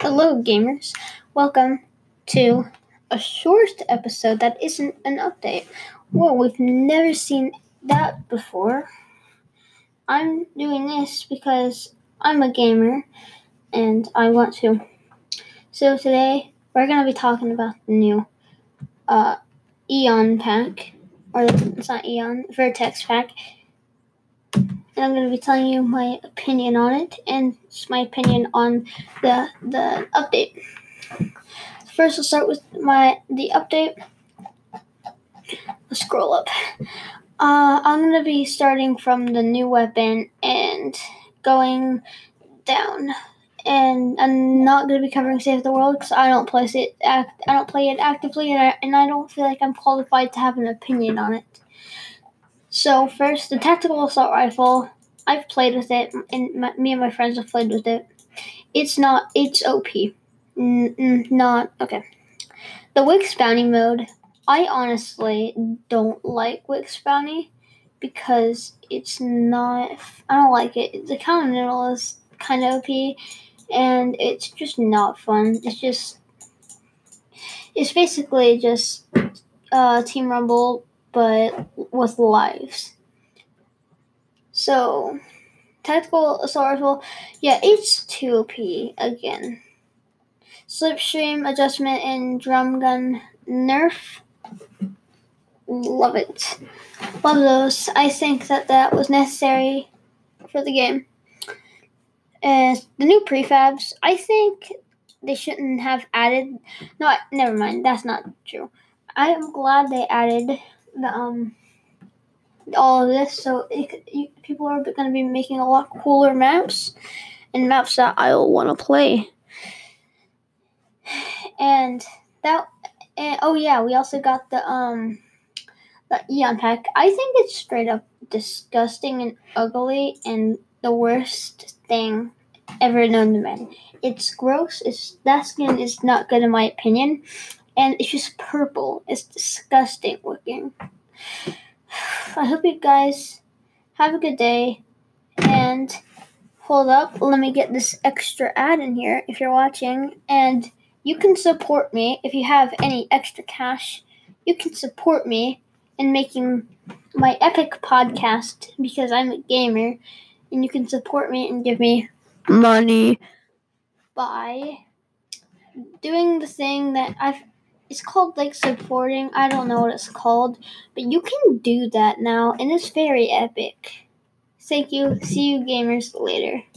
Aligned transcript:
Hello, 0.00 0.42
gamers. 0.42 0.92
Welcome 1.32 1.80
to 2.26 2.66
a 3.10 3.18
short 3.18 3.70
episode 3.88 4.40
that 4.40 4.62
isn't 4.62 4.94
an 5.06 5.16
update. 5.16 5.66
Well, 6.12 6.36
we've 6.36 6.60
never 6.60 7.14
seen 7.14 7.52
that 7.82 8.28
before. 8.28 8.90
I'm 10.06 10.44
doing 10.58 10.86
this 10.88 11.24
because 11.24 11.94
I'm 12.20 12.42
a 12.42 12.52
gamer 12.52 13.04
and 13.72 14.06
I 14.14 14.28
want 14.28 14.54
to. 14.56 14.80
So, 15.70 15.96
today 15.96 16.52
we're 16.74 16.86
going 16.86 17.00
to 17.00 17.10
be 17.10 17.18
talking 17.18 17.52
about 17.52 17.76
the 17.86 17.92
new 17.92 18.26
uh, 19.08 19.36
Eon 19.90 20.38
pack, 20.38 20.92
or 21.32 21.44
it's 21.44 21.88
not 21.88 22.04
Eon, 22.04 22.44
Vertex 22.50 23.04
pack. 23.04 23.30
And 24.96 25.04
I'm 25.04 25.12
going 25.12 25.24
to 25.24 25.30
be 25.30 25.38
telling 25.38 25.66
you 25.66 25.82
my 25.82 26.18
opinion 26.22 26.76
on 26.76 26.92
it 26.92 27.18
and 27.26 27.56
my 27.88 28.00
opinion 28.00 28.48
on 28.52 28.86
the 29.22 29.48
the 29.62 30.06
update. 30.14 30.62
First, 31.94 32.18
we'll 32.18 32.24
start 32.24 32.48
with 32.48 32.60
my 32.80 33.18
the 33.28 33.50
update. 33.54 33.94
Let's 35.88 36.00
scroll 36.00 36.32
up. 36.32 36.48
Uh, 37.38 37.80
I'm 37.84 38.00
going 38.00 38.20
to 38.20 38.24
be 38.24 38.44
starting 38.44 38.96
from 38.96 39.26
the 39.26 39.42
new 39.42 39.68
weapon 39.68 40.30
and 40.42 40.96
going 41.42 42.00
down. 42.64 43.10
And 43.64 44.18
I'm 44.20 44.64
not 44.64 44.88
going 44.88 45.00
to 45.00 45.06
be 45.06 45.12
covering 45.12 45.40
Save 45.40 45.62
the 45.62 45.72
World 45.72 45.96
because 45.96 46.12
I 46.12 46.28
don't 46.28 46.48
play 46.48 46.64
it. 46.64 46.96
I 47.04 47.24
don't 47.46 47.68
play 47.68 47.88
it 47.90 47.98
actively, 48.00 48.52
and 48.52 48.60
I, 48.60 48.76
and 48.82 48.96
I 48.96 49.06
don't 49.06 49.30
feel 49.30 49.44
like 49.44 49.58
I'm 49.60 49.74
qualified 49.74 50.32
to 50.32 50.40
have 50.40 50.58
an 50.58 50.66
opinion 50.66 51.18
on 51.18 51.34
it. 51.34 51.60
So 52.74 53.06
first, 53.06 53.50
the 53.50 53.58
tactical 53.58 54.02
assault 54.06 54.30
rifle. 54.32 54.90
I've 55.26 55.46
played 55.46 55.76
with 55.76 55.90
it, 55.90 56.14
and 56.32 56.54
my, 56.54 56.72
me 56.78 56.92
and 56.92 57.00
my 57.02 57.10
friends 57.10 57.36
have 57.36 57.48
played 57.48 57.68
with 57.68 57.86
it. 57.86 58.06
It's 58.72 58.98
not. 58.98 59.24
It's 59.34 59.62
OP. 59.62 59.88
N- 60.56 61.26
not 61.30 61.70
okay. 61.82 62.02
The 62.94 63.04
Wick's 63.04 63.34
bounty 63.34 63.64
mode. 63.64 64.06
I 64.48 64.66
honestly 64.70 65.54
don't 65.90 66.24
like 66.24 66.66
Wick's 66.66 66.98
bounty 66.98 67.52
because 68.00 68.72
it's 68.88 69.20
not. 69.20 69.90
I 70.30 70.36
don't 70.36 70.50
like 70.50 70.74
it. 70.74 71.06
The 71.06 71.18
Continental 71.18 71.92
is 71.92 72.20
kind 72.38 72.64
of 72.64 72.76
OP, 72.76 73.16
and 73.70 74.16
it's 74.18 74.48
just 74.48 74.78
not 74.78 75.20
fun. 75.20 75.58
It's 75.62 75.78
just. 75.78 76.20
It's 77.74 77.92
basically 77.92 78.58
just 78.58 79.04
uh, 79.70 80.02
Team 80.04 80.30
Rumble 80.30 80.86
but 81.12 81.68
with 81.92 82.18
lives. 82.18 82.94
So, 84.52 85.18
tactical 85.82 86.42
assault 86.42 86.74
rifle, 86.74 87.04
yeah, 87.40 87.60
H2P 87.60 88.94
again. 88.98 89.62
Slipstream 90.68 91.50
adjustment 91.50 92.02
and 92.02 92.40
drum 92.40 92.80
gun 92.80 93.20
nerf. 93.48 94.20
Love 95.66 96.16
it. 96.16 96.58
Love 97.22 97.36
those. 97.36 97.88
I 97.94 98.08
think 98.08 98.48
that 98.48 98.68
that 98.68 98.94
was 98.94 99.08
necessary 99.10 99.88
for 100.50 100.64
the 100.64 100.72
game. 100.72 101.06
And 102.42 102.84
the 102.98 103.06
new 103.06 103.20
prefabs, 103.20 103.92
I 104.02 104.16
think 104.16 104.72
they 105.22 105.34
shouldn't 105.34 105.80
have 105.80 106.04
added. 106.12 106.58
No, 106.98 107.14
never 107.30 107.56
mind. 107.56 107.84
That's 107.84 108.04
not 108.04 108.24
true. 108.44 108.70
I 109.14 109.28
am 109.28 109.52
glad 109.52 109.88
they 109.88 110.06
added 110.08 110.58
the 110.94 111.08
um 111.08 111.54
all 112.76 113.02
of 113.02 113.08
this, 113.08 113.34
so 113.42 113.66
it, 113.70 114.04
you, 114.12 114.28
people 114.42 114.66
are 114.66 114.82
going 114.82 115.08
to 115.08 115.12
be 115.12 115.24
making 115.24 115.58
a 115.58 115.68
lot 115.68 115.90
cooler 116.02 116.34
maps 116.34 116.94
and 117.52 117.68
maps 117.68 117.96
that 117.96 118.14
I'll 118.16 118.50
want 118.50 118.76
to 118.76 118.84
play. 118.84 119.28
And 121.58 122.04
that, 122.42 122.66
and, 123.16 123.38
oh 123.42 123.54
yeah, 123.54 123.82
we 123.82 123.94
also 123.94 124.20
got 124.20 124.50
the 124.50 124.66
um 124.66 125.18
the 126.10 126.22
Eon 126.30 126.58
pack. 126.58 126.84
I 126.94 127.08
think 127.08 127.36
it's 127.40 127.56
straight 127.56 127.88
up 127.88 128.06
disgusting 128.30 129.22
and 129.22 129.36
ugly 129.56 130.18
and 130.24 130.58
the 130.82 130.92
worst 130.92 131.76
thing 131.88 132.32
ever 132.80 133.08
known 133.08 133.32
to 133.34 133.38
man. 133.40 133.74
It's 134.02 134.34
gross. 134.34 134.82
It's 134.84 135.16
that 135.24 135.46
skin 135.46 135.78
is 135.78 136.02
not 136.02 136.28
good 136.28 136.42
in 136.42 136.50
my 136.50 136.70
opinion, 136.70 137.22
and 137.76 137.96
it's 137.98 138.10
just 138.10 138.38
purple. 138.38 139.02
It's 139.08 139.22
disgusting 139.22 140.18
looking. 140.24 140.72
I 142.36 142.46
hope 142.46 142.64
you 142.64 142.78
guys 142.80 143.40
have 143.94 144.14
a 144.14 144.18
good 144.18 144.36
day. 144.36 144.82
And 145.38 145.94
hold 146.60 146.88
up, 146.88 147.20
let 147.20 147.38
me 147.38 147.52
get 147.52 147.72
this 147.72 147.98
extra 148.04 148.52
ad 148.56 148.80
in 148.80 148.94
here 148.94 149.22
if 149.28 149.40
you're 149.40 149.52
watching. 149.52 150.20
And 150.28 150.70
you 151.02 151.18
can 151.18 151.36
support 151.36 151.92
me 151.92 152.20
if 152.22 152.34
you 152.34 152.44
have 152.44 152.74
any 152.82 153.08
extra 153.10 153.44
cash. 153.44 154.02
You 154.46 154.54
can 154.56 154.74
support 154.74 155.26
me 155.26 155.62
in 155.98 156.12
making 156.12 156.68
my 157.14 157.36
epic 157.40 157.80
podcast 157.82 158.70
because 158.80 159.12
I'm 159.12 159.30
a 159.30 159.38
gamer. 159.38 159.98
And 160.50 160.62
you 160.64 160.68
can 160.68 160.88
support 160.88 161.30
me 161.30 161.48
and 161.48 161.64
give 161.64 161.80
me 161.80 162.10
money 162.48 163.18
by 164.14 164.78
doing 166.02 166.38
the 166.38 166.46
thing 166.46 166.92
that 166.92 167.16
I've 167.18 167.42
it's 167.92 168.02
called 168.02 168.36
like 168.38 168.54
supporting. 168.54 169.30
I 169.34 169.48
don't 169.48 169.68
know 169.68 169.82
what 169.82 169.94
it's 169.94 170.08
called, 170.08 170.58
but 170.94 171.04
you 171.12 171.20
can 171.20 171.58
do 171.58 171.90
that 171.90 172.20
now, 172.20 172.54
and 172.58 172.72
it's 172.72 172.88
very 172.90 173.30
epic. 173.30 174.08
Thank 174.60 174.92
you. 174.92 175.20
See 175.22 175.50
you 175.52 175.60
gamers 175.60 176.18
later. 176.18 176.62